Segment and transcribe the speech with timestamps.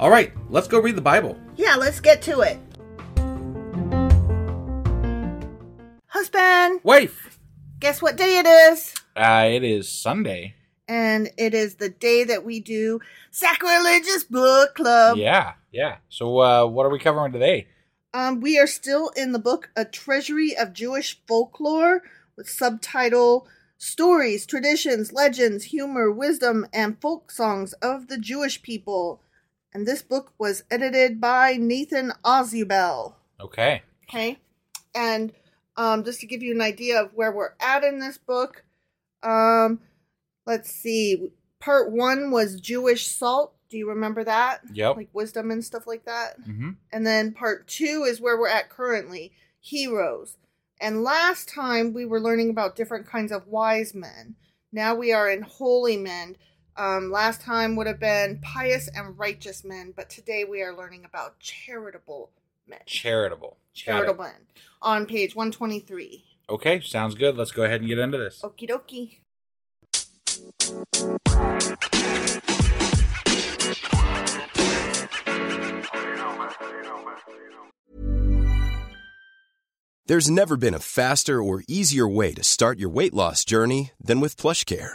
[0.00, 1.36] All right, let's go read the Bible.
[1.56, 2.56] Yeah, let's get to it.
[6.06, 7.40] Husband, Wife!
[7.80, 8.94] guess what day it is?
[9.16, 10.54] Uh, it is Sunday.
[10.86, 13.00] And it is the day that we do
[13.32, 15.18] Sacrilegious Book Club.
[15.18, 15.96] yeah, yeah.
[16.08, 17.66] So, uh, what are we covering today?
[18.14, 22.02] Um, we are still in the book A Treasury of Jewish Folklore
[22.36, 23.48] with subtitle
[23.78, 29.20] Stories, Traditions, Legends, Humor, Wisdom, and Folk Songs of the Jewish People.
[29.72, 33.14] And this book was edited by Nathan Ausubel.
[33.40, 33.82] Okay.
[34.08, 34.38] Okay.
[34.94, 35.32] And
[35.76, 38.64] um, just to give you an idea of where we're at in this book,
[39.22, 39.80] um,
[40.46, 41.32] let's see.
[41.60, 43.54] Part one was Jewish salt.
[43.68, 44.60] Do you remember that?
[44.72, 44.96] Yep.
[44.96, 46.40] Like wisdom and stuff like that.
[46.40, 46.70] Mm-hmm.
[46.92, 50.38] And then part two is where we're at currently heroes.
[50.80, 54.36] And last time we were learning about different kinds of wise men.
[54.72, 56.36] Now we are in holy men.
[56.78, 61.04] Um, last time would have been pious and righteous men, but today we are learning
[61.04, 62.30] about charitable
[62.68, 62.78] men.
[62.86, 63.56] Charitable.
[63.74, 64.46] Charitable men
[64.80, 66.24] on page 123.
[66.48, 67.36] Okay, sounds good.
[67.36, 68.40] Let's go ahead and get into this.
[68.44, 69.18] Okie dokie.
[80.06, 84.20] There's never been a faster or easier way to start your weight loss journey than
[84.20, 84.94] with PlushCare.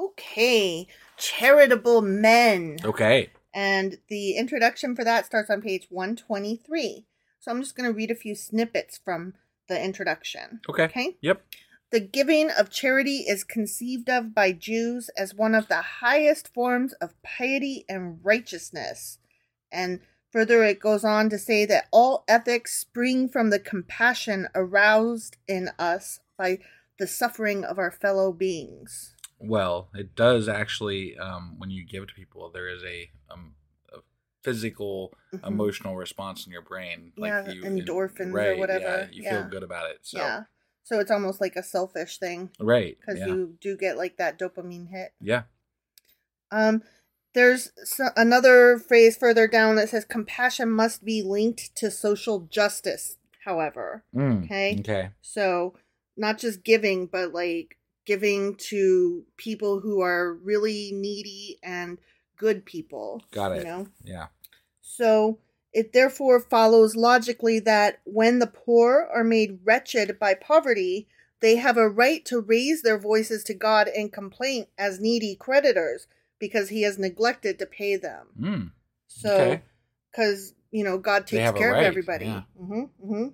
[0.00, 0.86] Okay,
[1.16, 2.78] charitable men.
[2.84, 3.30] Okay.
[3.52, 7.06] And the introduction for that starts on page 123.
[7.40, 9.34] So I'm just going to read a few snippets from
[9.68, 10.60] the introduction.
[10.68, 10.84] Okay.
[10.84, 11.16] Okay.
[11.20, 11.44] Yep.
[11.90, 16.92] The giving of charity is conceived of by Jews as one of the highest forms
[16.94, 19.18] of piety and righteousness.
[19.72, 20.00] And
[20.30, 25.70] further, it goes on to say that all ethics spring from the compassion aroused in
[25.78, 26.60] us by
[26.98, 29.16] the suffering of our fellow beings.
[29.40, 31.18] Well, it does actually.
[31.18, 33.54] Um, when you give to people, there is a, um,
[33.92, 33.98] a
[34.42, 35.46] physical, Mhm.
[35.46, 39.30] emotional response in your brain, Yeah, you, endorphins or right, whatever, Yeah, you yeah.
[39.42, 39.98] feel good about it.
[40.02, 40.44] So, Yeah.
[40.82, 42.98] So it's almost like a selfish thing right.
[43.00, 43.26] because yeah.
[43.28, 45.12] you do get like that dopamine hit.
[45.20, 45.42] yeah.
[46.50, 46.82] Um,
[47.32, 53.18] there's so, another phrase further down that says compassion must be linked to social justice.
[53.44, 54.76] However, Mm, Okay.
[54.80, 55.10] Okay.
[55.22, 55.74] so
[56.16, 61.98] not just giving, but like giving to people who are really needy and
[62.36, 63.22] good people.
[63.30, 63.58] Got it.
[63.58, 63.86] You know.
[64.04, 64.26] Yeah.
[64.80, 65.38] So
[65.72, 71.06] it therefore follows logically that when the poor are made wretched by poverty,
[71.40, 76.06] they have a right to raise their voices to God in complaint as needy creditors
[76.38, 78.26] because he has neglected to pay them.
[78.38, 78.70] Mm.
[79.06, 79.62] So, Okay.
[80.10, 82.26] because you know God takes care right, of everybody.
[82.26, 82.42] yeah.
[82.58, 83.28] hmm hmm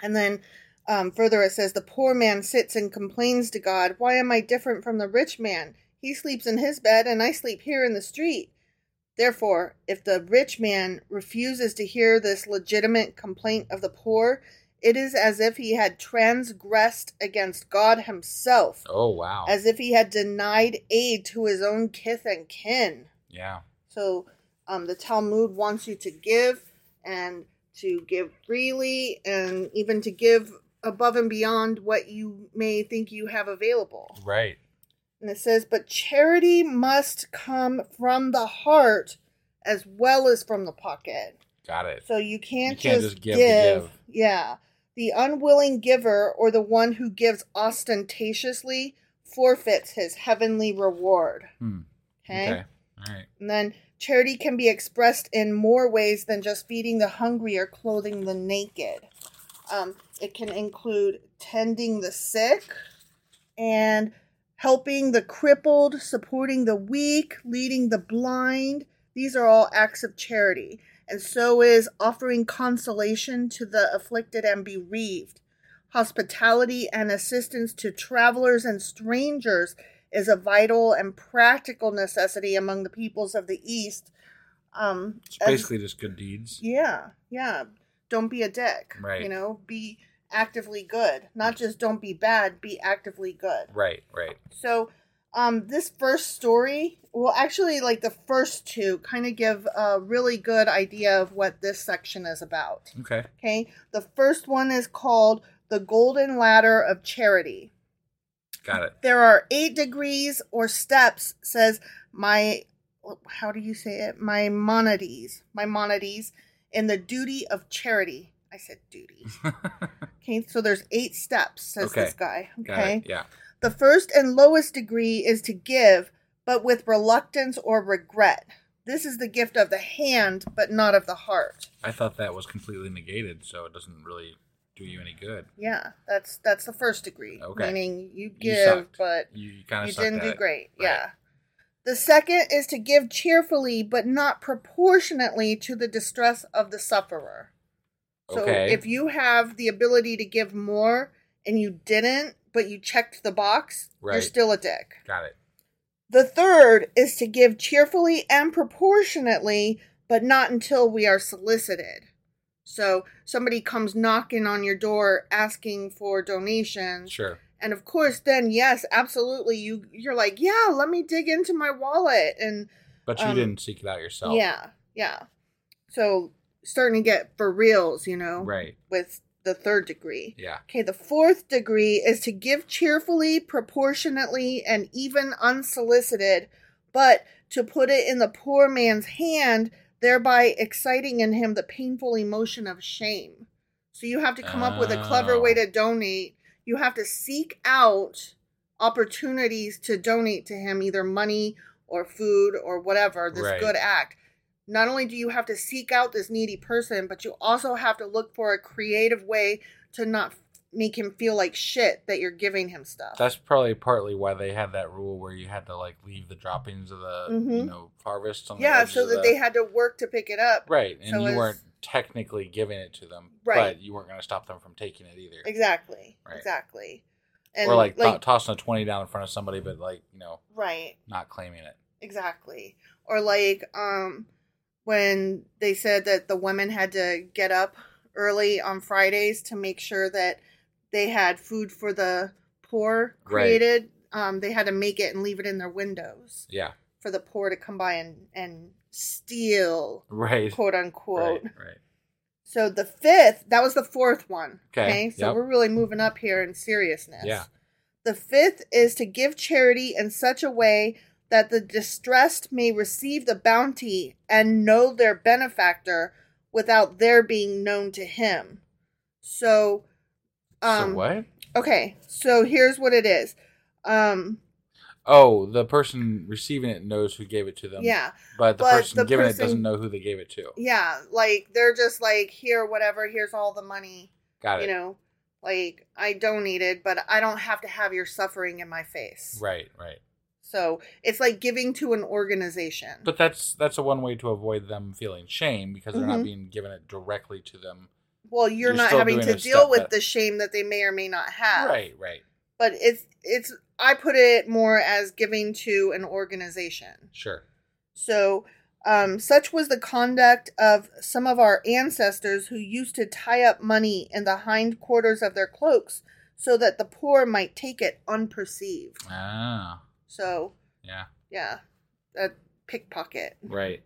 [0.00, 0.40] And then
[0.88, 4.40] um, further, it says the poor man sits and complains to God, "Why am I
[4.40, 5.74] different from the rich man?
[6.00, 8.50] He sleeps in his bed, and I sleep here in the street."
[9.16, 14.42] Therefore, if the rich man refuses to hear this legitimate complaint of the poor,
[14.80, 19.44] it is as if he had transgressed against God himself, Oh wow.
[19.48, 23.06] as if he had denied aid to his own kith and kin.
[23.28, 23.60] yeah.
[23.88, 24.26] So
[24.66, 26.62] um, the Talmud wants you to give
[27.04, 27.44] and
[27.76, 30.50] to give freely and even to give
[30.82, 34.16] above and beyond what you may think you have available.
[34.24, 34.58] Right.
[35.20, 39.18] And it says, but charity must come from the heart
[39.64, 41.38] as well as from the pocket.
[41.66, 42.04] Got it.
[42.06, 43.36] So you can't, You can't just, just give.
[43.36, 43.90] give give.
[44.08, 44.56] Yeah.
[44.96, 51.44] The unwilling giver or the one who gives ostentatiously forfeits his heavenly reward.
[51.58, 51.80] Hmm.
[52.28, 52.50] Okay.
[52.50, 52.64] Okay.
[53.08, 53.26] All right.
[53.40, 57.66] And then charity can be expressed in more ways than just feeding the hungry or
[57.66, 59.06] clothing the naked.
[59.72, 62.64] Um, it can include tending the sick
[63.58, 64.12] and
[64.56, 68.84] helping the crippled, supporting the weak, leading the blind.
[69.14, 70.80] These are all acts of charity.
[71.08, 75.40] And so is offering consolation to the afflicted and bereaved.
[75.88, 79.76] Hospitality and assistance to travelers and strangers
[80.12, 84.10] is a vital and practical necessity among the peoples of the East.
[84.74, 86.60] Um, It's as- basically just good deeds.
[86.62, 87.64] yeah, yeah.
[88.08, 88.94] Don't be a dick.
[89.00, 89.22] Right.
[89.22, 89.98] You know, be
[90.32, 91.28] actively good.
[91.34, 93.66] Not just don't be bad, be actively good.
[93.74, 94.02] Right.
[94.14, 94.36] Right.
[94.50, 94.90] So,
[95.34, 100.36] um, this first story, well, actually, like the first two, kind of give a really
[100.36, 102.92] good idea of what this section is about.
[103.00, 103.24] Okay.
[103.38, 103.72] Okay.
[103.92, 107.72] The first one is called The Golden Ladder of Charity.
[108.64, 108.92] Got it.
[109.02, 111.80] There are eight degrees or steps, says
[112.12, 112.64] my,
[113.26, 114.20] how do you say it?
[114.20, 115.42] Maimonides.
[115.54, 116.32] Maimonides
[116.70, 118.31] in the duty of charity.
[118.52, 119.24] I said duty.
[120.22, 122.04] okay, so there's eight steps, says Okay.
[122.04, 122.50] this guy.
[122.60, 123.02] Okay.
[123.06, 123.24] Yeah.
[123.60, 126.10] The first and lowest degree is to give,
[126.44, 128.44] but with reluctance or regret.
[128.84, 131.68] This is the gift of the hand, but not of the heart.
[131.84, 134.34] I thought that was completely negated, so it doesn't really
[134.74, 135.46] do you any good.
[135.56, 137.40] Yeah, that's that's the first degree.
[137.40, 137.66] Okay.
[137.72, 138.98] Meaning you You give, sucked.
[138.98, 140.70] but You, you you didn't do great.
[140.78, 140.84] Right.
[140.86, 141.10] Yeah.
[141.84, 147.50] The second is to give cheerfully, but not proportionately to the distress of the sufferer.
[148.32, 148.72] So Okay.
[148.72, 151.12] if you have the ability to give more
[151.46, 154.94] and you didn't, but you checked the box, you're still a dick.
[155.06, 155.36] Got it.
[156.08, 162.04] The third is to give cheerfully and proportionately, but not until we are solicited.
[162.64, 167.10] So somebody comes knocking on your door asking for donations.
[167.10, 167.38] Sure.
[167.60, 171.70] And of course, then yes, absolutely, you you're like, yeah, let me dig into my
[171.70, 172.68] wallet and
[173.06, 174.34] But you Um, didn't seek it out yourself.
[174.36, 175.24] Yeah, yeah.
[175.90, 176.32] So
[176.64, 178.76] starting to get for reals, you know, Right.
[178.90, 180.34] with the third degree.
[180.38, 180.58] Yeah.
[180.68, 186.48] Okay, the fourth degree is to give cheerfully, proportionately, and even unsolicited,
[186.92, 192.14] but to put it in the poor man's hand, thereby exciting in him the painful
[192.14, 193.46] emotion of shame.
[193.92, 195.54] So you have to come up with a clever way Oh.
[195.64, 196.36] to donate.
[196.64, 198.34] You have to seek out
[198.80, 203.60] opportunities to donate to him, either money or food or whatever, this Right.
[203.60, 204.16] good act.
[204.72, 207.98] Not only do you have to seek out this needy person, but you also have
[207.98, 209.60] to look for a creative way
[209.92, 210.32] to not
[210.72, 213.18] make him feel like shit that you're giving him stuff.
[213.18, 216.34] That's probably partly why they had that rule where you had to like leave the
[216.34, 217.66] droppings of the you Mhm.
[217.66, 220.64] know harvest on yeah, so that the- they had to work to pick it up.
[220.70, 223.56] right, and so you it's- weren't technically giving it to them, Right.
[223.74, 226.16] But you weren't going to stop them from taking it either, Exactly.
[226.26, 226.36] Right.
[226.38, 227.04] Exactly.
[227.58, 230.40] or like, to- tossing a twenty down in front of somebody, but like you know
[230.54, 230.96] right.
[231.06, 231.76] not claiming it.
[232.00, 232.76] Exactly.
[233.04, 234.26] Or like um
[234.84, 237.76] when they said that the women had to get up
[238.14, 240.40] early on Fridays to make sure that
[240.92, 243.30] they had food for the poor Right.
[243.44, 247.10] created, um they had to make it and leave it in their windows Yeah, for
[247.10, 251.42] the poor to come by and and steal, right, quote unquote.
[251.44, 251.76] right, right.
[252.44, 254.60] So the fifth, that was the fourth one.
[254.76, 255.34] Okay, So yep.
[255.34, 257.24] we're really moving up here in seriousness.
[257.24, 257.44] Yeah.
[258.04, 260.96] The fifth is to give charity in such a way
[261.32, 266.12] that the distressed may receive the bounty and know their benefactor
[266.52, 268.60] without their being known to him.
[269.22, 269.84] So,
[270.60, 271.24] um, so what?
[271.56, 273.34] Okay, so here's what it is.
[273.82, 274.40] Um,
[275.06, 277.82] Oh, the person receiving it knows who gave it to them.
[277.82, 280.50] yeah, but the but person the giving it doesn't know who they gave it to.
[280.58, 284.12] yeah, like they're just like, here, whatever, here's all the money.
[284.42, 284.68] Got it.
[284.68, 284.96] You know,
[285.42, 289.38] like I donated, but I don't have to have your suffering in my face.
[289.40, 289.98] Right, right.
[290.52, 292.90] So it's like giving to an organization.
[293.04, 296.16] But that's that's a one way to avoid them feeling shame because they're Mhm.
[296.18, 297.88] not being given it directly to them.
[298.30, 300.92] well, you're, you're not having to deal with that- the shame that they may or
[300.92, 301.68] may not have.
[301.68, 302.22] Right, right.
[302.58, 307.10] But it's it's I put it more as giving to an organization.
[307.12, 307.42] Sure.
[307.94, 308.44] So,
[308.86, 313.60] um, such was the conduct of some of our ancestors who used to tie up
[313.62, 316.02] money in the hind quarters of their cloaks
[316.36, 318.96] so that the poor might take it unperceived.
[319.10, 320.52] Ah, So,
[320.82, 321.58] yeah, yeah,
[322.18, 322.28] a
[322.66, 323.38] pickpocket.
[323.42, 323.82] right.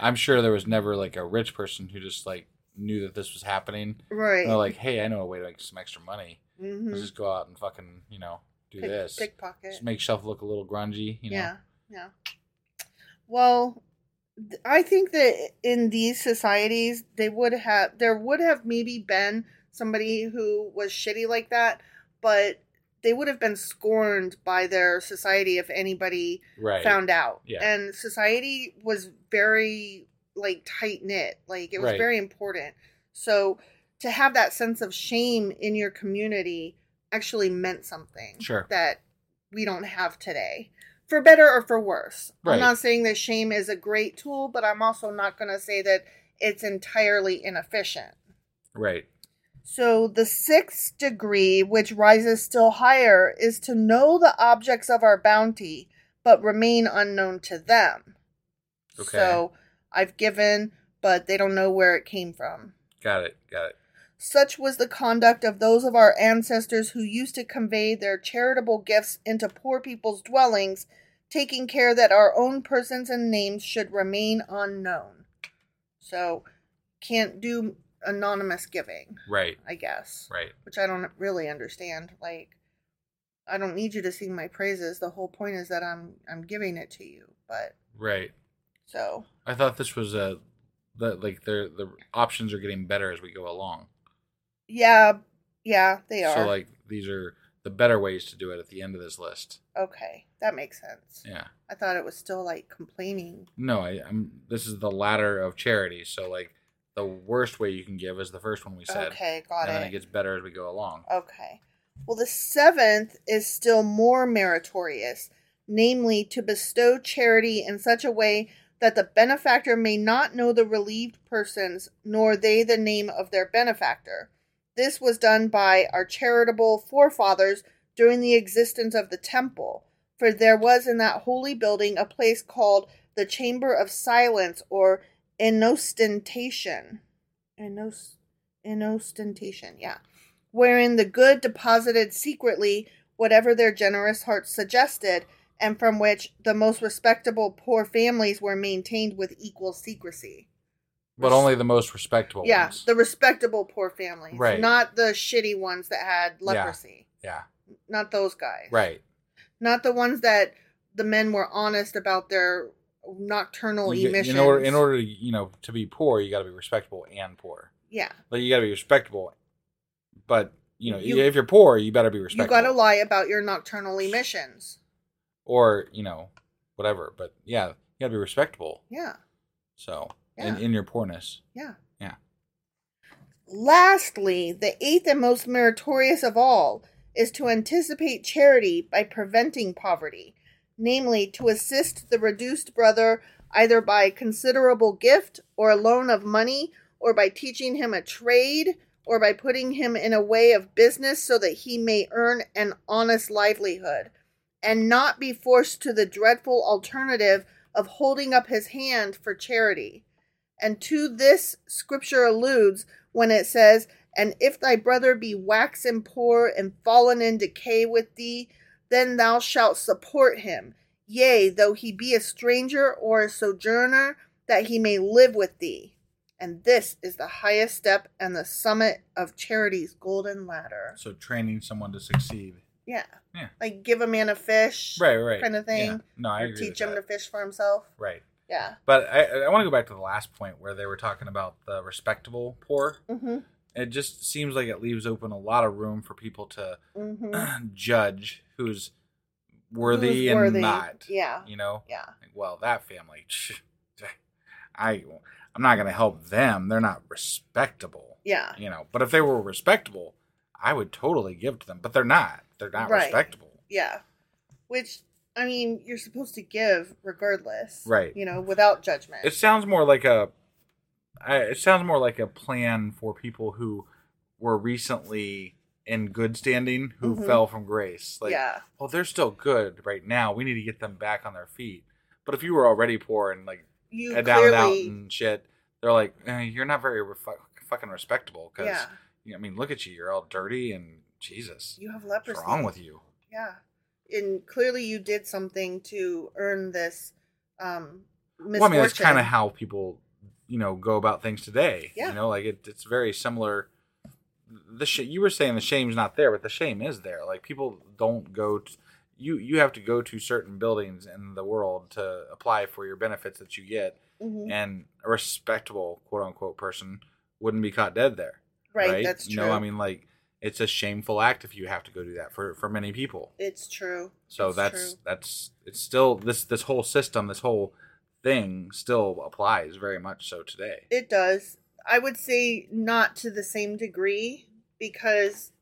[0.00, 3.32] I'm sure there was never like a rich person who just like knew that this
[3.32, 3.94] was happening.
[4.10, 4.44] Right.
[4.46, 6.40] They're like, hey, I know a way to make some extra money.
[6.60, 6.88] Mhm.
[6.90, 8.40] Let's just go out and fucking, you know,
[8.72, 9.16] do Pick- this.
[9.16, 9.70] pickpocket.
[9.70, 11.36] Just make shelf look a little grungy, you know.
[11.36, 11.56] Yeah,
[11.88, 12.08] yeah.
[13.28, 13.82] Well,
[14.64, 20.24] I think that in these societies, they would have there would have maybe been somebody
[20.24, 21.80] who was shitty like that,
[22.20, 22.60] but
[23.04, 26.82] they would have been scorned by their society if anybody Right.
[26.82, 27.42] found out.
[27.46, 27.62] Yeah.
[27.62, 31.38] And society was very like tight knit.
[31.46, 31.98] Like it was Right.
[31.98, 32.74] very important.
[33.12, 33.60] So
[34.00, 36.76] to have that sense of shame in your community
[37.12, 38.66] actually meant something Sure.
[38.70, 39.00] that
[39.52, 40.70] we don't have today.
[41.06, 42.32] For better or for worse.
[42.42, 42.54] Right.
[42.54, 45.60] I'm not saying that shame is a great tool, but I'm also not going to
[45.60, 46.04] say that
[46.40, 48.14] it's entirely inefficient.
[48.74, 49.04] Right.
[49.64, 55.18] So the sixth degree, which rises still higher, is to know the objects of our
[55.18, 55.88] bounty,
[56.22, 58.14] but remain unknown to them.
[59.00, 59.18] Okay.
[59.18, 59.52] So
[59.90, 62.74] I've given, but they don't know where it came from.
[63.02, 63.36] Got it.
[63.50, 63.76] Got it.
[64.18, 68.78] Such was the conduct of those of our ancestors who used to convey their charitable
[68.78, 70.86] gifts into poor people's dwellings,
[71.30, 75.24] taking care that our own persons and names should remain unknown.
[76.00, 76.44] So,
[77.00, 77.76] can't do
[78.06, 79.56] anonymous giving, Right.
[79.68, 80.28] I guess.
[80.32, 80.52] Right.
[80.64, 82.12] Which I don't really understand.
[82.20, 82.50] Like,
[83.46, 84.98] I don't need you to sing my praises.
[85.00, 87.24] The whole point is that I'm I'm giving it to you.
[87.48, 88.30] But Right.
[88.86, 90.38] so I thought this was a
[90.96, 93.86] that like the the options are getting better as we go along.
[94.68, 95.18] yeah,
[95.64, 96.34] yeah, they are.
[96.34, 97.34] So like these are
[97.64, 99.60] the better ways to do it at the end of this list.
[99.76, 101.22] okay, that makes sense.
[101.26, 101.46] Yeah.
[101.70, 103.48] I thought it was still like complaining.
[103.56, 104.30] No, I, I'm.
[104.48, 106.04] This is the ladder of charity.
[106.04, 106.54] So like
[106.96, 109.12] the worst way you can give is the first one we said.
[109.12, 109.86] Okay, got and then it.
[109.88, 111.04] it gets better as we go along.
[111.12, 111.60] Okay.
[112.06, 115.30] Well, the seventh is still more meritorious,
[115.66, 120.66] namely to bestow charity in such a way that the benefactor may not know the
[120.66, 124.30] relieved persons, nor they the name of their benefactor.
[124.76, 127.62] This was done by our charitable forefathers
[127.96, 129.84] during the existence of the temple,
[130.18, 135.02] for there was in that holy building a place called the Chamber of Silence or
[135.40, 137.00] Enostentation.
[137.58, 138.16] Enos-
[138.66, 139.98] Enostentation, yeah
[140.54, 142.86] wherein the good deposited secretly
[143.16, 145.24] whatever their generous hearts suggested,
[145.60, 150.46] and from which the most respectable poor families were maintained with equal secrecy.
[151.18, 152.48] But only the most respectable ones.
[152.50, 152.84] Yeah, ones.
[152.84, 154.60] the respectable poor families, Right.
[154.60, 157.06] not the shitty ones that had leprosy.
[157.22, 157.42] yeah.
[157.88, 158.68] Not those guys.
[158.70, 159.02] Right.
[159.58, 160.54] Not the ones that
[160.94, 162.68] the men were honest about their
[163.18, 164.34] nocturnal You, emissions.
[164.34, 167.06] in order in order to you know to be poor, you got to be respectable
[167.14, 167.72] and poor.
[167.90, 168.12] yeah.
[168.30, 169.34] Like you got to be respectable,
[170.26, 172.56] but you know You- if you're poor, you better be respectable.
[172.56, 174.78] You got to lie about your nocturnal emissions.
[175.44, 176.30] or you know
[176.76, 177.12] whatever.
[177.16, 178.82] But yeah, you got to be respectable.
[178.90, 179.16] Yeah.
[179.76, 181.74] So in, in your poorness, Yeah.
[182.00, 182.14] yeah.
[183.46, 186.82] Lastly, the eighth and most meritorious of all
[187.14, 190.34] is to anticipate charity by preventing poverty,
[190.76, 196.72] namely, to assist the reduced brother either by considerable gift or a loan of money,
[196.98, 198.76] or by teaching him a trade,
[199.06, 202.72] or by putting him in a way of business so that he may earn an
[202.88, 204.10] honest livelihood,
[204.62, 210.04] and not be forced to the dreadful alternative of holding up his hand for charity.
[210.60, 216.50] And to this scripture alludes when it says, And if thy brother be waxen poor
[216.56, 218.48] and fallen in decay with thee,
[218.90, 220.74] then thou shalt support him,
[221.06, 225.94] yea, though he be a stranger or a sojourner, that he may live with thee.
[226.38, 230.94] And this is the highest step and the summit of charity's golden ladder.
[230.96, 232.56] So training someone to succeed.
[232.86, 233.04] Yeah.
[233.34, 233.48] Yeah.
[233.60, 234.98] Like give a man a fish.
[235.00, 235.40] Right, right.
[235.40, 235.90] Kind of thing.
[235.92, 235.98] Yeah.
[236.18, 236.96] No, I agree teach him that.
[236.96, 237.84] to fish for himself.
[237.96, 238.22] Right.
[238.50, 238.74] Yeah.
[238.84, 241.28] But I, I want to go back to the last point where they were talking
[241.28, 242.98] about the respectable poor.
[243.08, 243.38] Mm-hmm.
[243.74, 247.68] It just seems like it leaves open a lot of room for people to Mm-hmm.
[247.74, 248.90] judge who's
[249.72, 251.04] worthy Who's and not.
[251.08, 251.42] Yeah.
[251.46, 251.82] You know?
[251.88, 252.04] Yeah.
[252.20, 253.26] Like, well, that family,
[254.76, 255.04] I,
[255.54, 256.68] I'm not going to help them.
[256.68, 258.18] They're not respectable.
[258.24, 258.52] Yeah.
[258.58, 260.14] You know, but if they were respectable,
[260.62, 261.80] I would totally give to them.
[261.82, 262.42] But they're not.
[262.58, 263.04] They're not Right.
[263.04, 263.60] respectable.
[263.68, 264.00] Yeah.
[264.68, 265.00] Which
[265.36, 267.82] I mean, you're supposed to give regardless.
[267.86, 268.16] Right.
[268.16, 269.24] You know, without judgment.
[269.24, 270.28] It sounds more like a.
[271.28, 273.86] It sounds more like a plan for people who
[274.38, 275.53] were recently
[275.86, 277.26] in good standing who Mhm.
[277.26, 278.18] fell from grace.
[278.22, 278.60] Like, Yeah.
[278.78, 280.32] well, they're still good right now.
[280.32, 281.84] We need to get them back on their feet.
[282.24, 285.44] But if you were already poor and like you down and out and shit,
[285.80, 288.50] they're like, eh, you're not very refu- fucking respectable.
[288.54, 288.86] Because
[289.24, 289.34] Yeah.
[289.36, 289.92] I mean, look at you.
[289.94, 291.76] You're all dirty and Jesus.
[291.80, 292.36] you have leprosy.
[292.38, 293.00] What's wrong with you?
[293.30, 293.56] Yeah.
[294.10, 297.12] And clearly you did something to earn this
[297.60, 298.04] um
[298.38, 298.60] misfortune.
[298.60, 300.00] Well, I mean, that's kind of how people,
[300.46, 301.92] you know, go about things today.
[301.94, 302.08] Yeah.
[302.08, 303.68] You know, like it, it's very similar.
[304.70, 307.24] The sh- you were saying the shame's not there, but the shame is there.
[307.26, 308.58] Like people don't go.
[308.58, 308.72] To,
[309.16, 312.96] you you have to go to certain buildings in the world to apply for your
[312.96, 314.50] benefits that you get, Mhm.
[314.50, 317.00] and a respectable quote unquote person
[317.40, 318.40] wouldn't be caught dead there.
[318.72, 320.08] Right, that's You know, I mean, like
[320.40, 323.32] it's a shameful act if you have to go do that for for many people.
[323.38, 324.10] It's true.
[324.28, 325.00] So It's that's true.
[325.04, 327.72] that's it's still this this whole system, this whole
[328.22, 330.86] thing still applies very much so today.
[330.90, 331.56] It does.
[331.86, 334.46] I would say not to the same degree
[334.78, 335.52] because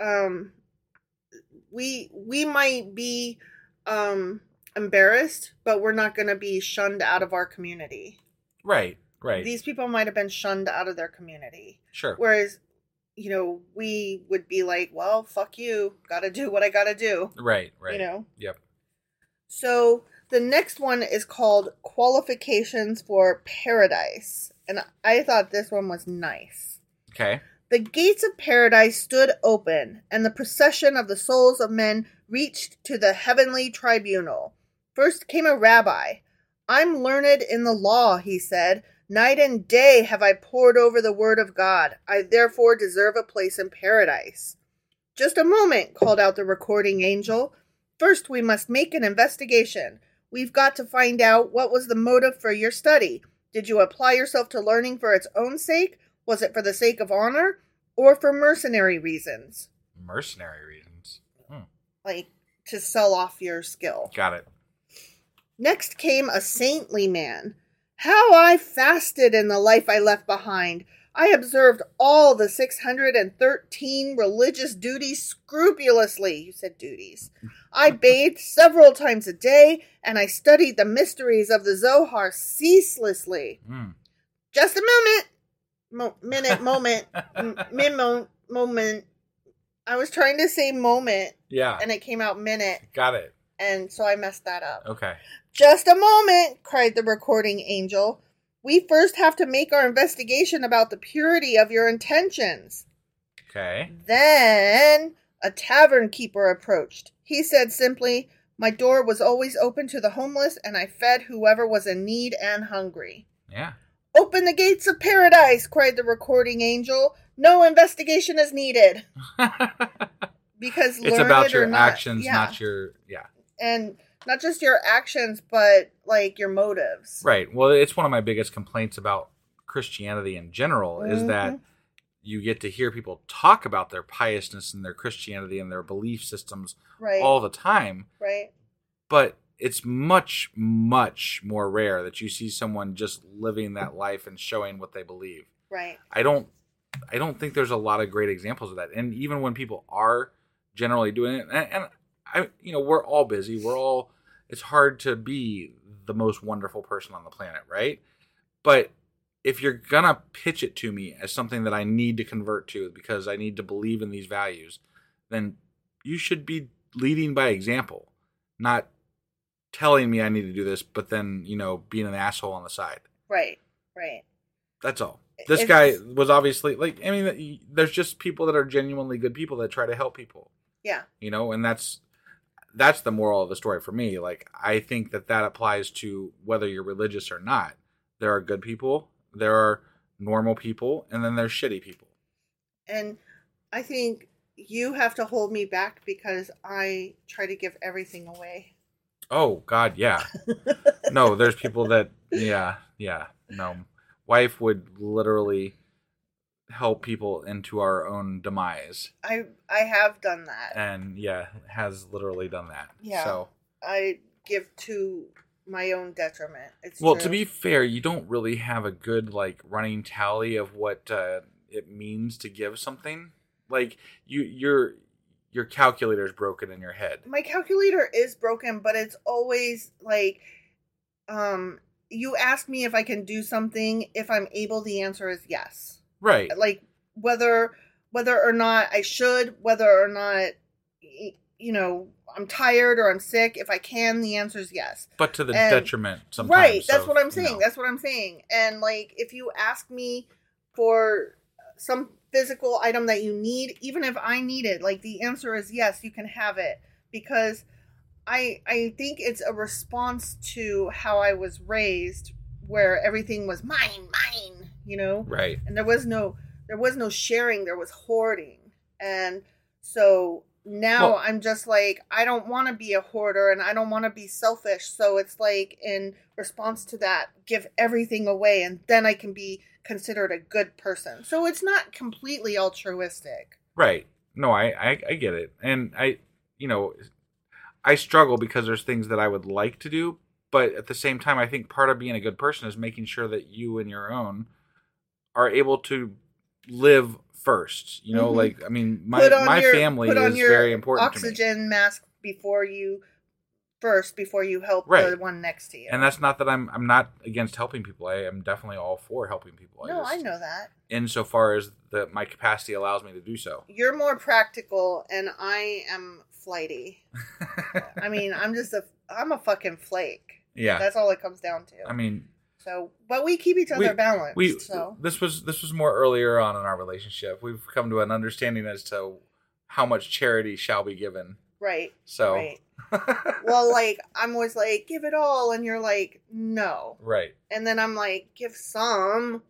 [0.00, 0.52] um
[1.70, 3.38] we we might be
[3.86, 4.40] um
[4.76, 8.18] embarrassed, but we're not going to be shunned out of our community.
[8.62, 9.42] Right, right.
[9.42, 11.80] These people might have been shunned out of their community.
[11.92, 12.14] sure.
[12.16, 12.58] Whereas
[13.18, 15.94] you know, we would be like, well, fuck you.
[16.06, 17.30] Got to do what I got to do.
[17.38, 17.94] right, right.
[17.94, 18.26] You know.
[18.38, 18.58] Yep.
[19.48, 24.52] So the next one is called Qualifications for Paradise.
[24.68, 26.80] And I thought this one was nice.
[27.10, 27.40] Okay.
[27.70, 32.82] The gates of paradise stood open, and the procession of the souls of men reached
[32.84, 34.54] to the heavenly tribunal.
[34.94, 36.14] First came a rabbi.
[36.68, 38.82] I'm learned in the law, he said.
[39.08, 41.96] Night and day have I pored over the word of God.
[42.08, 44.56] I therefore deserve a place in paradise.
[45.16, 47.54] Just a moment, called out the recording angel.
[47.98, 50.00] First, we must make an investigation.
[50.30, 53.22] We've got to find out what was the motive for your study.
[53.52, 55.98] Did you apply yourself to learning for its own sake?
[56.26, 57.58] Was it for the sake of honor?
[57.96, 59.70] Or for mercenary reasons?
[59.98, 61.20] Mercenary reasons.
[61.48, 61.62] Hmm.
[62.04, 62.28] Like
[62.66, 64.10] to sell off your skill.
[64.14, 64.48] Got it.
[65.58, 67.54] Next came a saintly man.
[67.96, 70.84] How I fasted in the life I left behind.
[71.18, 76.36] I observed all the 613 religious duties scrupulously.
[76.36, 77.30] You said duties.
[77.72, 83.60] I bathed several times a day, and I studied the mysteries of the Zohar ceaselessly.
[83.66, 83.90] Hmm.
[84.52, 85.28] Just a moment.
[85.90, 87.06] Mo- minute, moment.
[87.34, 89.04] m- min- mo- moment.
[89.86, 91.78] I was trying to say moment, Yeah.
[91.80, 93.32] and it came out minute, Got it.
[93.58, 94.82] and so I messed that up.
[94.86, 95.14] Okay.
[95.52, 98.20] Just a moment, cried the recording angel.
[98.66, 102.86] We first have to make our investigation about the purity of your intentions.
[103.48, 103.92] Okay.
[104.08, 107.12] Then a tavern keeper approached.
[107.22, 111.64] He said simply, My door was always open to the homeless, and I fed whoever
[111.64, 113.28] was in need and hungry.
[113.52, 113.74] Yeah.
[114.16, 117.14] Open the gates of paradise, cried the recording angel.
[117.36, 119.04] No investigation is needed.
[120.58, 122.32] Because it's about your not, actions, yeah.
[122.32, 123.26] not your yeah.
[123.60, 127.22] and not just your actions, but like your motives.
[127.24, 127.52] Right.
[127.54, 129.30] Well, it's one of my biggest complaints about
[129.66, 131.26] Christianity in general is Mm-hmm.
[131.28, 131.58] that
[132.22, 136.24] you get to hear people talk about their piousness and their Christianity and their belief
[136.24, 137.22] systems Right.
[137.22, 138.52] all the time, Right.
[139.08, 144.38] but it's much much more rare that you see someone just living that life and
[144.40, 145.44] showing what they believe.
[145.70, 145.98] Right.
[146.12, 146.48] I don't
[147.12, 148.88] I don't think there's a lot of great examples of that.
[148.94, 150.32] And even when people are
[150.74, 151.88] generally doing it and, and
[152.34, 153.62] I you know, we're all busy.
[153.62, 154.10] We're all
[154.48, 155.72] it's hard to be
[156.06, 158.00] the most wonderful person on the planet, right?
[158.62, 158.90] But
[159.44, 162.90] if you're gonna pitch it to me as something that I need to convert to
[162.90, 164.78] because I need to believe in these values,
[165.30, 165.56] then
[166.04, 168.12] you should be leading by example,
[168.58, 168.88] not
[169.72, 172.62] telling me I need to do this, but then, you know, being an asshole on
[172.64, 173.00] the side.
[173.28, 173.58] Right.
[173.94, 174.22] Right.
[174.82, 175.20] That's all.
[175.48, 179.58] This guy was obviously like I mean there's just people that are genuinely good people
[179.58, 180.50] that try to help people,
[180.82, 181.02] Yeah.
[181.20, 182.00] you know, and that's
[182.76, 184.18] that's the moral of the story for me.
[184.18, 187.74] Like I think that that applies to whether you're religious or not.
[188.20, 189.82] There are good people, there are
[190.18, 192.08] normal people, and then there's shitty people.
[192.86, 193.16] And
[193.72, 198.74] I think you have to hold me back because I try to give everything away.
[199.30, 200.22] Oh God, yeah.
[201.10, 203.26] no, there's people that yeah, yeah.
[203.48, 203.76] No.
[204.26, 205.74] Wife would literally
[206.70, 209.10] help people into our own demise.
[209.22, 210.72] I I have done that.
[210.74, 212.90] And yeah, has literally done that.
[213.00, 213.24] Yeah.
[213.24, 213.48] So
[213.82, 215.26] I give to
[215.66, 216.72] my own detriment.
[216.82, 217.22] It's Well, true.
[217.24, 221.40] to be fair, you don't really have a good like running tally of what uh,
[221.68, 223.32] it means to give something.
[223.68, 224.94] Like you, your
[225.52, 227.20] your calculator is broken in your head.
[227.26, 230.40] my calculator is broken, but it's always like
[231.28, 235.40] um you ask me if I can do something, if I'm able, the answer is
[235.48, 235.95] yes.
[236.20, 236.50] Right.
[236.56, 236.82] Like
[237.14, 237.72] whether
[238.10, 240.50] whether or not I should, whether or not
[241.58, 245.08] you know, I'm tired or I'm sick, if I can, the answer is yes.
[245.16, 246.50] But to the And- detriment sometimes.
[246.50, 247.52] Right, that's what I'm you saying.
[247.54, 247.60] know.
[247.60, 248.42] That's what I'm saying.
[248.50, 250.28] And like if you ask me
[250.74, 251.36] for
[251.78, 255.72] some physical item that you need, even if I need it, like the answer is
[255.72, 257.64] yes, you can have it because
[258.26, 262.32] I I think it's a response to how I was raised
[262.66, 264.25] where everything was mine, mine,
[264.86, 265.24] you know?
[265.28, 265.58] Right.
[265.66, 266.36] and there was no
[266.68, 268.58] there was no sharing there was hoarding
[269.00, 269.42] and
[269.80, 273.72] so now Well- i'm just like i don't want to be a hoarder and i
[273.72, 278.62] don't want to be selfish so it's like in response to that give everything away
[278.62, 284.06] and then i can be considered a good person so it's not completely altruistic Right.
[284.34, 286.18] No, I, I I get it, and I,
[286.58, 286.92] you know,
[287.84, 290.18] I struggle because there's things that I would like to do,
[290.50, 293.04] but at the same time, I think part of being a good person is making
[293.06, 294.46] sure that you and your own
[295.36, 296.12] are able to
[296.68, 298.04] live first.
[298.04, 298.36] You know, Mhm.
[298.36, 302.64] like I mean, my my your- family is very important to me, oxygen mask before
[302.64, 303.02] you
[303.80, 306.86] first before you help the one next to you and that's not that I'm I'm
[306.86, 308.06] not against helping people.
[308.06, 309.84] I am definitely all for helping people.
[309.86, 313.64] no just, i know that Insofar as that my capacity allows me to do so.
[313.68, 317.04] you're more practical and I am flighty.
[318.00, 320.42] I mean, I'm just a I'm a fucking flake.
[320.54, 320.78] Yeah.
[320.78, 321.74] That's all it comes down to.
[321.86, 322.28] I mean,
[322.66, 324.36] so, but we keep each other we, balanced.
[324.36, 327.42] we so this was this was more earlier on in our relationship.
[327.42, 329.14] We've come to an understanding as to
[329.68, 331.36] how much charity shall be given.
[331.60, 331.92] right.
[332.04, 332.60] So Right.
[333.44, 336.96] Well, like I'm always like, give it all, and you're like, no.
[337.00, 337.34] right.
[337.50, 339.42] And then I'm like, give some,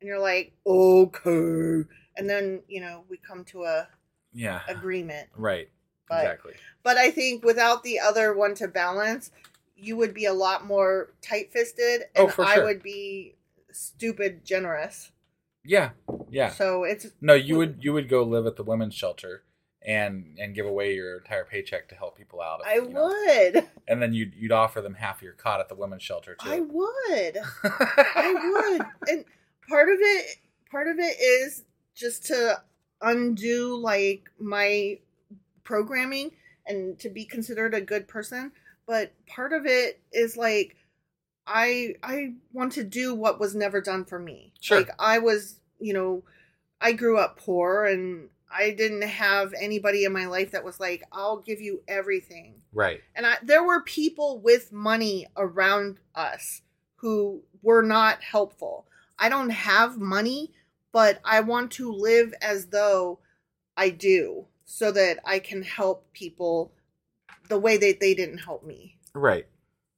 [0.00, 1.88] and you're like, okay.
[2.16, 3.88] And then you know we come to a
[4.32, 4.60] Yeah.
[4.68, 5.28] agreement.
[5.36, 5.68] Right.
[6.08, 6.54] But- exactly.
[6.82, 9.30] But I think without the other one to balance,
[9.76, 12.64] you would be a lot more tight fisted, Oh, and for I sure.
[12.64, 13.34] would be
[13.72, 15.10] stupid generous.
[15.64, 15.90] Yeah.
[16.30, 16.50] Yeah.
[16.50, 19.44] So it's No, you would you would go live at the women's shelter
[19.84, 22.60] and and give away your entire paycheck to help people out.
[22.60, 23.68] if, I you know, would.
[23.88, 26.48] and then you'd you'd offer them half your cot at the women's shelter too.
[26.50, 27.38] I would.
[27.64, 28.34] I
[28.78, 29.08] would.
[29.08, 29.24] And
[29.68, 30.36] part of it
[30.70, 32.60] part of it is just to
[33.00, 34.98] undo like my
[35.64, 36.30] programming
[36.66, 38.52] and to be considered a good person,
[38.86, 40.76] but part of it is like
[41.46, 44.52] I I want to do what was never done for me.
[44.60, 44.78] Sure.
[44.78, 46.22] Like I was, you know,
[46.80, 51.02] I grew up poor and I didn't have anybody in my life that was like,
[51.10, 52.62] I'll give you everything.
[52.72, 53.00] right.
[53.14, 56.60] And I, there were people with money around us
[56.96, 58.86] who were not helpful.
[59.18, 60.52] I don't have money,
[60.92, 63.20] but I want to live as though
[63.76, 66.72] I do so that I can help people
[67.48, 68.96] the way that they didn't help me.
[69.14, 69.46] Right.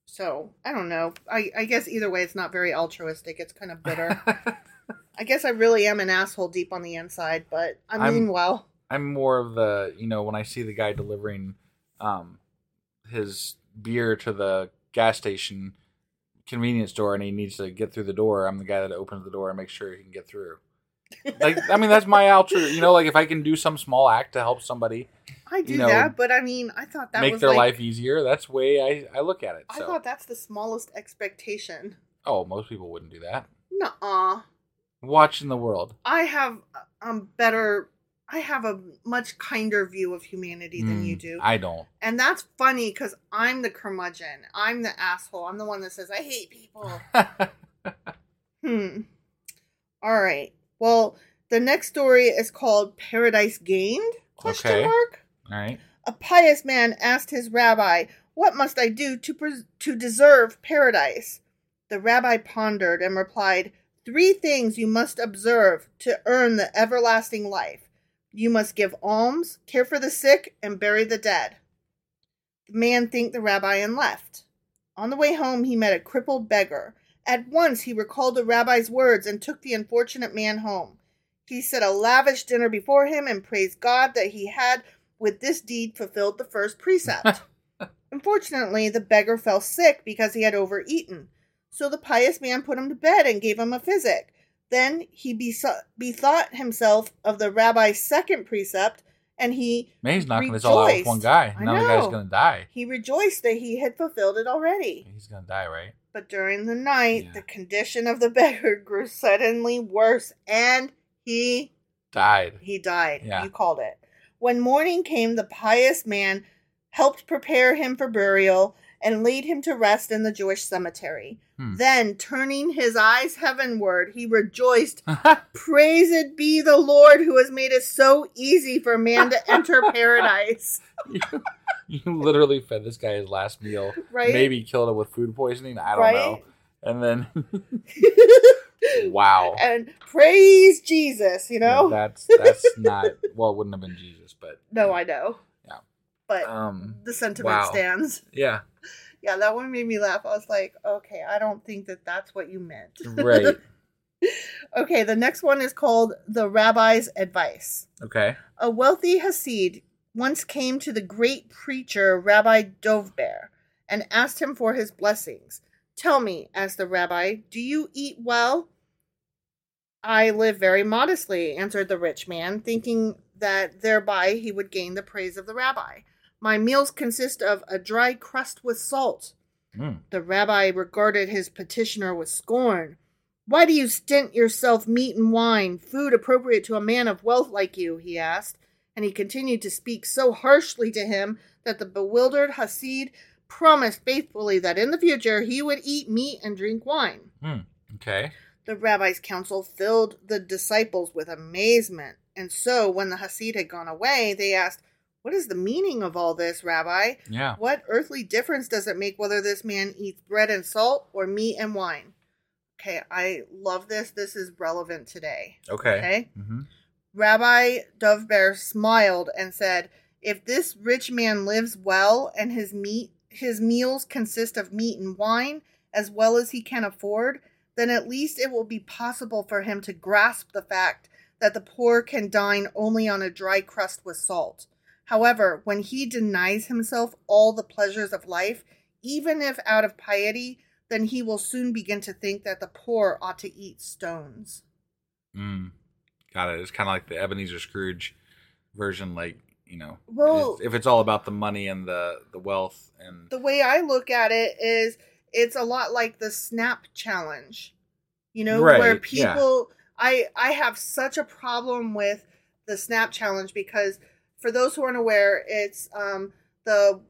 [0.06, 1.12] So I don't know.
[1.30, 3.36] I, I guess either way, it's not very altruistic.
[3.40, 4.20] It's kind of bitter.
[5.18, 8.28] I guess I really am an asshole deep on the inside, but I I'm- mean
[8.28, 8.68] well.
[8.90, 11.54] I'm more of the you know when I see the guy delivering
[12.00, 12.38] um
[13.10, 15.72] his beer to the gas station
[16.46, 19.24] convenience store and he needs to get through the door, I'm the guy that opens
[19.24, 20.58] the door and makes sure he can get through.
[21.40, 24.08] Like I mean that's my ultra you know like if I can do some small
[24.08, 25.08] act to help somebody
[25.50, 27.80] I do you know, that, but I mean, I thought that make their like, life
[27.80, 29.66] easier, that's the way I I look at it.
[29.68, 31.96] I So thought that's the smallest expectation.
[32.26, 33.46] oh, most people wouldn't do that.
[33.70, 34.40] Nuh-uh.
[35.02, 35.94] Watching the world.
[36.04, 36.58] I have
[37.02, 37.90] um better.
[38.28, 41.86] I have a much kinder view of humanity than you Mm, do, I don't.
[42.00, 44.46] and that's funny because I'm the curmudgeon.
[44.54, 45.44] I'm the asshole.
[45.44, 47.00] I'm the one that says I hate people.
[48.64, 49.02] Hmm.
[50.02, 50.52] All right.
[50.78, 51.16] Well,
[51.50, 54.14] the next story is called Paradise Gained?
[54.36, 54.82] Question Okay.
[54.84, 55.24] mark.
[55.50, 55.80] All right.
[56.06, 61.40] A pious man asked his rabbi, "What must I do to pres- to deserve paradise?"
[61.88, 63.72] The rabbi pondered and replied,
[64.04, 67.88] Three things you must observe to earn the everlasting life.
[68.32, 71.56] You must give alms, care for the sick, and bury the dead."
[72.68, 74.44] The man thanked the rabbi and left.
[74.96, 76.94] On the way home, he met a crippled beggar.
[77.26, 80.98] At once, he recalled the rabbi's words and took the unfortunate man home.
[81.46, 84.82] He set a lavish dinner before him and praised God that he had,
[85.18, 87.42] with this deed, fulfilled the first precept.
[88.12, 91.28] Unfortunately, the beggar fell sick because he had overeaten.
[91.70, 94.32] So the pious man put him to bed and gave him a physic.
[94.70, 99.02] Then he beso- bethought himself of the rabbi's second precept,
[99.38, 101.06] and he Man, he's knocking this all out with rejoiced.
[101.08, 101.54] one guy.
[101.58, 102.68] I Now the guy's gonna die.
[102.70, 105.06] he rejoiced that he had fulfilled it already.
[105.12, 105.92] He's gonna die, right?
[106.14, 107.32] But during the night, Yeah.
[107.34, 110.92] the condition of the beggar grew suddenly worse, and
[111.24, 111.72] he
[112.12, 112.54] Died.
[112.62, 113.22] he died.
[113.24, 113.42] Yeah.
[113.44, 113.98] You called it.
[114.38, 116.44] When morning came, the pious man
[116.90, 121.38] helped prepare him for burial and laid him to rest in the Jewish cemetery.
[121.58, 121.74] Hmm.
[121.76, 125.02] Then, turning his eyes heavenward, he rejoiced,
[125.54, 130.80] Praised be the Lord who has made it so easy for man to enter paradise.
[131.88, 133.92] you literally fed this guy his last meal.
[134.12, 134.32] Right?
[134.32, 135.78] Maybe killed him with food poisoning.
[135.78, 136.14] I don't Right?
[136.14, 136.42] know.
[136.82, 137.26] And then,
[139.10, 139.54] wow.
[139.58, 141.88] and praise Jesus, you know?
[141.88, 143.50] That's that's not well.
[143.50, 145.38] It wouldn't have been Jesus, but no, I know.
[145.66, 145.78] Yeah.
[146.28, 147.70] But um, the sentiment wow.
[147.70, 148.22] stands.
[148.32, 148.60] yeah,
[149.22, 150.26] Yeah, that one made me laugh.
[150.26, 152.90] I was like, okay, I don't think that that's what you meant.
[153.16, 153.56] right.
[154.76, 157.86] okay, the next one is called The Rabbi's Advice.
[158.02, 158.36] Okay.
[158.58, 159.82] A wealthy Hasid
[160.14, 163.48] once came to the great preacher Rabbi Dovber
[163.88, 165.60] and asked him for his blessings.
[165.96, 168.68] Tell me, asked the rabbi, do you eat well?
[170.02, 175.02] I live very modestly, answered the rich man, thinking that thereby he would gain the
[175.02, 176.00] praise of the rabbi.
[176.40, 179.32] My meals consist of a dry crust with salt.
[179.76, 180.00] Mm.
[180.10, 182.98] The rabbi regarded his petitioner with scorn.
[183.46, 187.50] Why do you stint yourself meat and wine, food appropriate to a man of wealth
[187.50, 187.96] like you?
[187.96, 188.58] he asked,
[188.96, 193.10] and he continued to speak so harshly to him that the bewildered Hasid
[193.48, 197.20] promised faithfully that in the future he would eat meat and drink wine.
[197.42, 197.60] Hmm.
[197.96, 198.32] Okay.
[198.66, 203.88] The rabbi's counsel filled the disciples with amazement, and so when the Hasid had gone
[203.88, 204.80] away, they asked,
[205.22, 207.14] What is the meaning of all this, Rabbi?
[207.28, 207.56] Yeah.
[207.58, 211.56] What earthly difference does it make whether this man eats bread and salt or meat
[211.58, 212.14] and wine?
[212.80, 214.10] Okay, I love this.
[214.10, 215.58] This is relevant today.
[215.68, 215.98] Okay.
[215.98, 216.28] Okay.
[216.36, 216.62] hmm
[217.14, 219.88] Rabbi Dovber smiled and said,
[220.20, 225.18] "If this rich man lives well and his meat his meals consist of meat and
[225.18, 227.40] wine as well as he can afford,
[227.76, 231.08] then at least it will be possible for him to grasp the fact
[231.40, 234.66] that the poor can dine only on a dry crust with salt.
[235.06, 238.64] However, when he denies himself all the pleasures of life,
[239.02, 243.18] even if out of piety, then he will soon begin to think that the poor
[243.20, 244.62] ought to eat stones."
[245.36, 245.72] Mm.
[246.34, 246.60] Got it.
[246.60, 248.14] It's kind of like the Ebenezer Scrooge
[248.74, 252.90] version, like you know, Well- if it's all about the money and the the wealth
[252.98, 254.98] and the way I look at it is
[255.32, 257.74] it's a lot like the snap challenge.
[258.32, 259.32] You know, Right, where yeah.
[259.34, 262.26] people I I have such a problem with
[262.66, 263.98] the snap challenge because
[264.38, 266.32] for those who aren't aware, it's um
[266.64, 267.00] the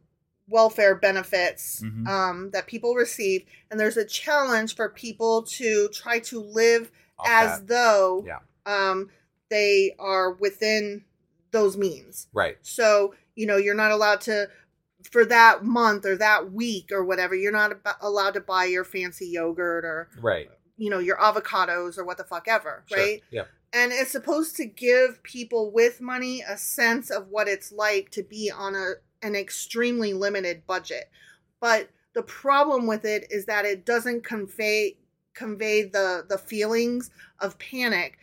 [0.48, 2.06] welfare benefits Mhm.
[2.06, 7.26] um that people receive and there's a challenge for people to try to live Off
[7.28, 7.66] as that.
[7.68, 9.10] though yeah, um
[9.50, 11.04] they are within
[11.50, 12.26] those means.
[12.32, 14.48] right, So, you know, you're not allowed to,
[15.08, 18.84] for that month or that week or whatever, you're not ab- allowed to buy your
[18.84, 22.98] fancy yogurt or, right, you know, your avocados or what the fuck ever, Sure.
[22.98, 23.22] right?
[23.30, 28.10] Yeah, And it's supposed to give people with money a sense of what it's like
[28.12, 31.10] to be on a an extremely limited budget.
[31.60, 34.98] But the problem with it is that it doesn't convey
[35.34, 38.18] convey the the feelings of panic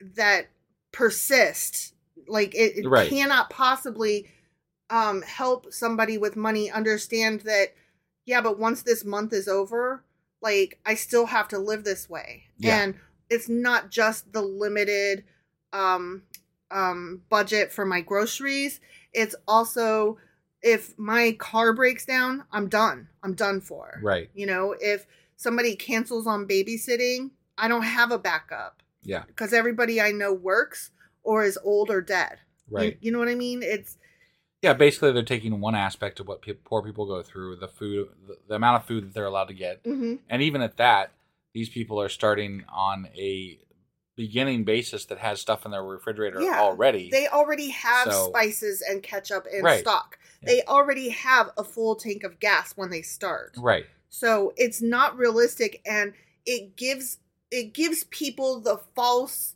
[0.00, 0.48] that
[0.92, 1.94] persist.
[2.26, 3.08] Like it, it Right.
[3.08, 4.28] cannot possibly
[4.88, 7.74] um help somebody with money understand that
[8.24, 10.02] yeah, but once this month is over,
[10.40, 12.44] like I still have to live this way.
[12.58, 12.82] Yeah.
[12.82, 12.94] And
[13.30, 15.24] it's not just the limited
[15.72, 16.22] um
[16.70, 18.80] um budget for my groceries.
[19.12, 20.18] It's also
[20.62, 23.08] if my car breaks down, I'm done.
[23.22, 24.00] I'm done for.
[24.02, 24.30] Right.
[24.34, 25.06] You know, if
[25.36, 29.22] somebody cancels on babysitting, I don't have a backup Yeah.
[29.26, 30.90] because everybody I know works
[31.22, 32.38] or is old or dead.
[32.70, 32.98] Right.
[33.00, 33.62] You, know what I mean?
[33.62, 33.96] It's
[34.62, 38.08] Yeah, basically they're taking one aspect of what pe- poor people go through, the food,
[38.26, 40.18] the, the amount of food that they're allowed to get, mhm.
[40.28, 41.12] and even at that,
[41.54, 43.58] these people are starting on a
[44.16, 47.10] beginning basis that has stuff in their refrigerator Yeah, already.
[47.10, 49.80] They already have So- spices and ketchup in Right.
[49.80, 50.18] stock.
[50.42, 50.46] Yeah.
[50.48, 53.54] They already have a full tank of gas when they start.
[53.58, 53.86] right.
[54.08, 56.14] So it's not realistic and
[56.46, 57.18] it gives
[57.50, 59.54] it gives people the false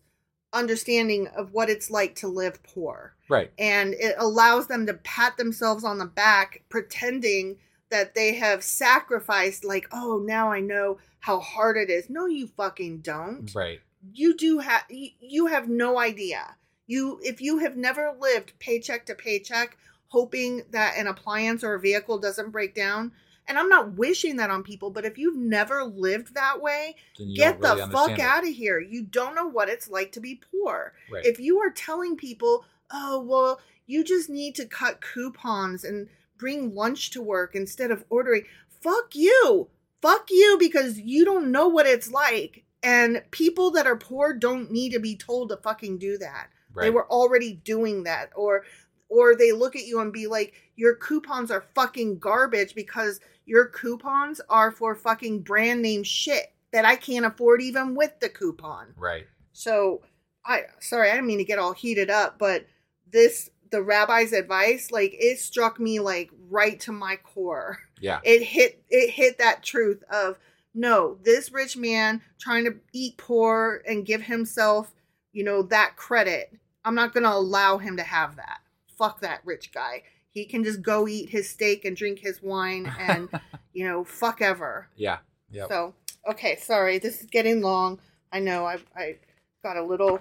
[0.53, 3.15] understanding of what it's like to live poor.
[3.29, 3.53] Right.
[3.59, 7.57] And it allows them to pat themselves on the back pretending
[7.91, 12.47] that they have sacrificed like, "Oh, now I know how hard it is." No, you
[12.49, 13.81] fucking don't Right.
[14.13, 19.15] you do have you have no idea you if you have never lived paycheck to
[19.15, 19.77] paycheck
[20.09, 23.13] hoping that an appliance or a vehicle doesn't break down
[23.51, 26.95] and i'm not wishing that on people but if you've never lived that way
[27.35, 28.21] get really the fuck it.
[28.21, 28.81] out of here.
[28.81, 30.95] You don't know what it's like to be poor.
[31.13, 31.27] Right.
[31.27, 36.09] if you are telling people oh well you just need to cut coupons and
[36.39, 38.45] bring lunch to work instead of ordering
[38.81, 39.69] fuck you.
[40.01, 44.71] Fuck you because you don't know what it's like and people that are poor don't
[44.71, 46.49] need to be told to fucking do that.
[46.75, 48.65] They were already doing that or
[49.11, 53.67] or they look at you and be like your coupons are fucking garbage because your
[53.67, 58.95] coupons are for fucking brand name shit that I can't afford even with the coupon.
[58.97, 59.27] Right.
[59.53, 60.01] So
[60.47, 62.65] I sorry, I didn't mean to get all heated up, but
[63.11, 67.79] this the rabbi's advice, like it struck me like right to my core.
[68.01, 68.21] Yeah.
[68.25, 70.39] It hit it hit that truth of
[70.73, 74.95] no, this rich man trying to eat poor and give himself,
[75.33, 76.57] you know, that credit.
[76.85, 78.61] I'm not gonna allow him to have that.
[79.01, 80.03] Fuck that rich guy.
[80.29, 83.31] He can just go eat his steak and drink his wine and,
[83.73, 84.89] you know, fuck ever.
[84.95, 85.21] Yeah.
[85.51, 85.69] Yep.
[85.69, 85.95] So,
[86.29, 87.99] okay, sorry, this is getting long.
[88.31, 89.17] I know I I
[89.63, 90.21] got a little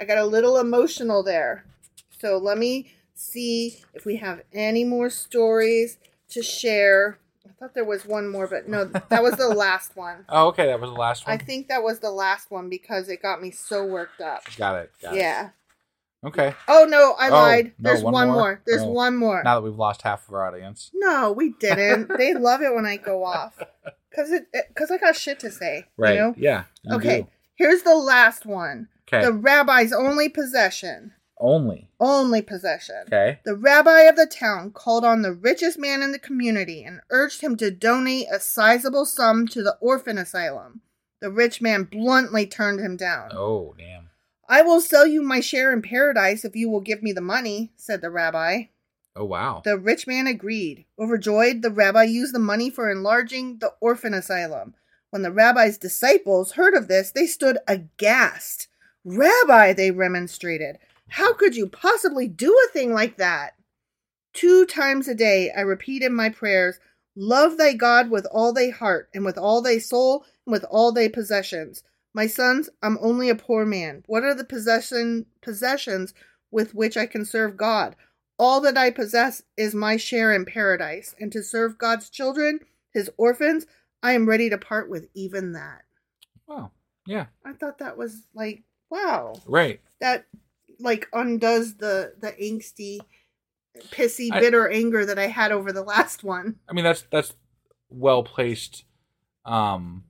[0.00, 1.64] I got a little emotional there.
[2.18, 5.98] So, let me see if we have any more stories
[6.30, 7.18] to share.
[7.46, 10.24] I thought there was one more, but no, that was the last one.
[10.28, 10.66] oh, okay.
[10.66, 11.34] That was the last one.
[11.34, 14.42] I think that was the last one because it got me so worked up.
[14.56, 14.92] Got it.
[15.00, 15.18] Got it.
[16.26, 16.54] Okay.
[16.68, 17.72] Oh no, I Oh, lied.
[17.78, 18.36] no, There's one one, more?
[18.36, 18.62] more.
[18.66, 18.90] There's Oh.
[18.90, 19.42] one more.
[19.44, 20.90] Now that we've lost half of our audience.
[20.94, 22.08] No, we didn't.
[22.18, 23.62] they love it when I go off
[24.10, 25.86] because it because I got shit to say.
[25.96, 26.14] Right.
[26.14, 26.34] You know?
[26.36, 26.64] Yeah.
[26.82, 27.22] you Okay.
[27.22, 27.28] do.
[27.54, 28.88] Here's the last one.
[29.08, 29.24] Okay.
[29.24, 31.12] The rabbi's only possession.
[31.38, 31.90] Only.
[32.00, 33.04] Only possession.
[33.06, 33.38] Okay.
[33.44, 37.40] The rabbi of the town called on the richest man in the community and urged
[37.42, 40.80] him to donate a sizable sum to the orphan asylum.
[41.20, 43.30] The rich man bluntly turned him down.
[43.32, 44.05] Oh, damn.
[44.48, 47.72] I will sell you my share in paradise if you will give me the money,
[47.76, 48.64] said the rabbi.
[49.16, 49.62] Oh, wow.
[49.64, 50.84] The rich man agreed.
[50.98, 54.74] Overjoyed, the rabbi used the money for enlarging the orphan asylum.
[55.10, 58.68] When the rabbi's disciples heard of this, they stood aghast.
[59.04, 60.78] Rabbi, they remonstrated,
[61.08, 63.54] how could you possibly do a thing like that?
[64.32, 66.78] Two times a day I repeated my prayers
[67.18, 70.92] Love thy God with all thy heart, and with all thy soul, and with all
[70.92, 71.82] thy possessions.
[72.16, 74.02] My sons, I'm only a poor man.
[74.06, 76.14] What are the possession possessions
[76.50, 77.94] with which I can serve God?
[78.38, 83.10] All that I possess is my share in paradise, and to serve God's children, his
[83.18, 83.66] orphans,
[84.02, 85.82] I am ready to part with even that.
[86.48, 86.70] Wow.
[87.06, 87.26] Yeah.
[87.44, 89.34] I thought that was like, wow.
[89.44, 89.82] Right.
[90.00, 90.24] That
[90.80, 92.98] like undoes the the angsty,
[93.90, 96.56] pissy, I- bitter anger that I had over the last one.
[96.66, 97.34] I mean, that's that's
[97.90, 98.84] well placed,
[99.44, 100.04] um,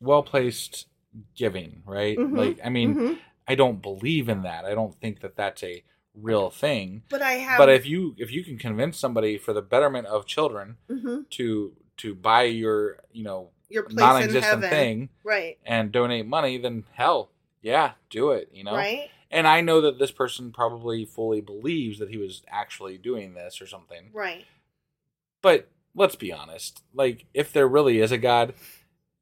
[0.00, 0.86] well placed
[1.34, 2.16] giving, right?
[2.18, 2.36] Mhm.
[2.36, 3.18] Like, I mean, Mhm.
[3.46, 4.64] I don't believe in that.
[4.64, 5.82] I don't think that that's a
[6.14, 7.02] real thing.
[7.10, 10.26] But I have But if you if you can convince somebody for the betterment of
[10.26, 11.28] children Mhm.
[11.30, 15.58] to to buy your you know your place non-existent heaven, thing right?
[15.64, 17.30] and donate money, then hell,
[17.62, 18.48] yeah, do it.
[18.52, 19.10] You know, Right?
[19.30, 23.60] And I know that this person probably fully believes that he was actually doing this
[23.60, 24.10] or something.
[24.12, 24.44] Right.
[25.42, 26.82] But let's be honest.
[26.92, 28.54] Like, if there really is a God,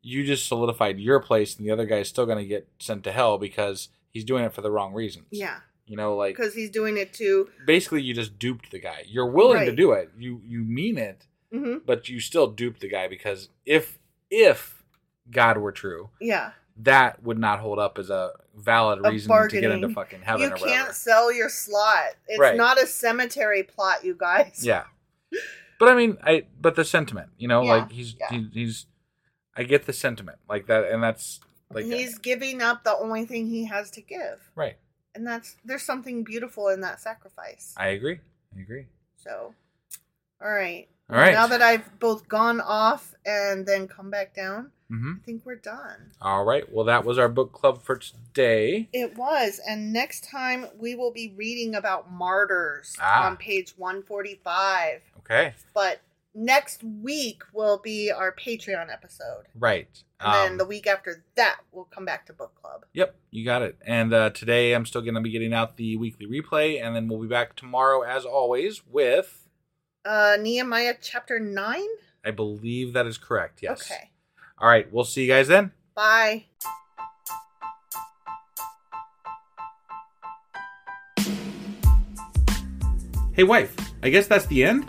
[0.03, 3.05] you just solidified your place, and the other guy is still going to get sent
[3.05, 5.27] to hell because he's doing it for the wrong reasons.
[5.31, 5.59] Yeah.
[5.87, 7.49] You know, like because he's doing it to.
[7.67, 9.05] basically you just duped the guy.
[9.07, 10.11] You're willing to do it.
[10.19, 13.99] You you mean it, hmm but you still duped the guy because if
[14.31, 14.83] if
[15.31, 19.61] God were true, Yeah, that would not hold up as a valid A reason to
[19.61, 22.15] get into fucking heaven you can't sell your slot.
[22.29, 22.57] It's Right.
[22.57, 24.61] not a cemetery plot, you guys.
[24.65, 24.85] Yeah.
[25.79, 28.31] But I mean, I but the sentiment, you know, Yeah, like he's yeah.
[28.31, 28.87] he, he's
[29.57, 31.41] I get the sentiment like that, and that's
[31.73, 34.77] like he's giving up the only thing he has to give, right.
[35.15, 37.75] and that's there's something beautiful in that sacrifice.
[37.77, 38.21] I agree.
[38.57, 38.87] I agree.
[39.17, 39.55] So,
[40.43, 40.89] all right.
[41.11, 41.33] All right.
[41.35, 45.57] Now that I've both gone off and then come back down, hmm I think we're
[45.57, 46.13] done.
[46.23, 46.65] All right.
[46.73, 48.89] Well, that was our book club for today.
[48.95, 49.61] It was.
[49.69, 53.27] And next time we will be reading about martyrs Ah.
[53.27, 55.03] on page 145.
[55.19, 55.55] Okay.
[55.75, 56.01] But
[56.35, 59.45] next week will be our Patreon episode.
[59.55, 59.89] Right.
[60.21, 62.85] And then Um, the week after that, we'll come back to book club.
[62.95, 63.77] Yep, you got it.
[63.87, 67.09] And uh, today I'm still going to be getting out the weekly replay, and then
[67.09, 69.49] we'll be back tomorrow, as always, with
[70.05, 71.83] Uh, Nehemiah chapter 9?
[72.25, 73.61] I believe that is correct.
[73.63, 73.83] Yes.
[73.91, 74.11] Okay.
[74.59, 74.91] All right.
[74.93, 75.73] We'll see you guys then.
[75.95, 76.45] Bye.
[83.35, 83.75] Hey, wife.
[84.03, 84.89] I guess that's the end.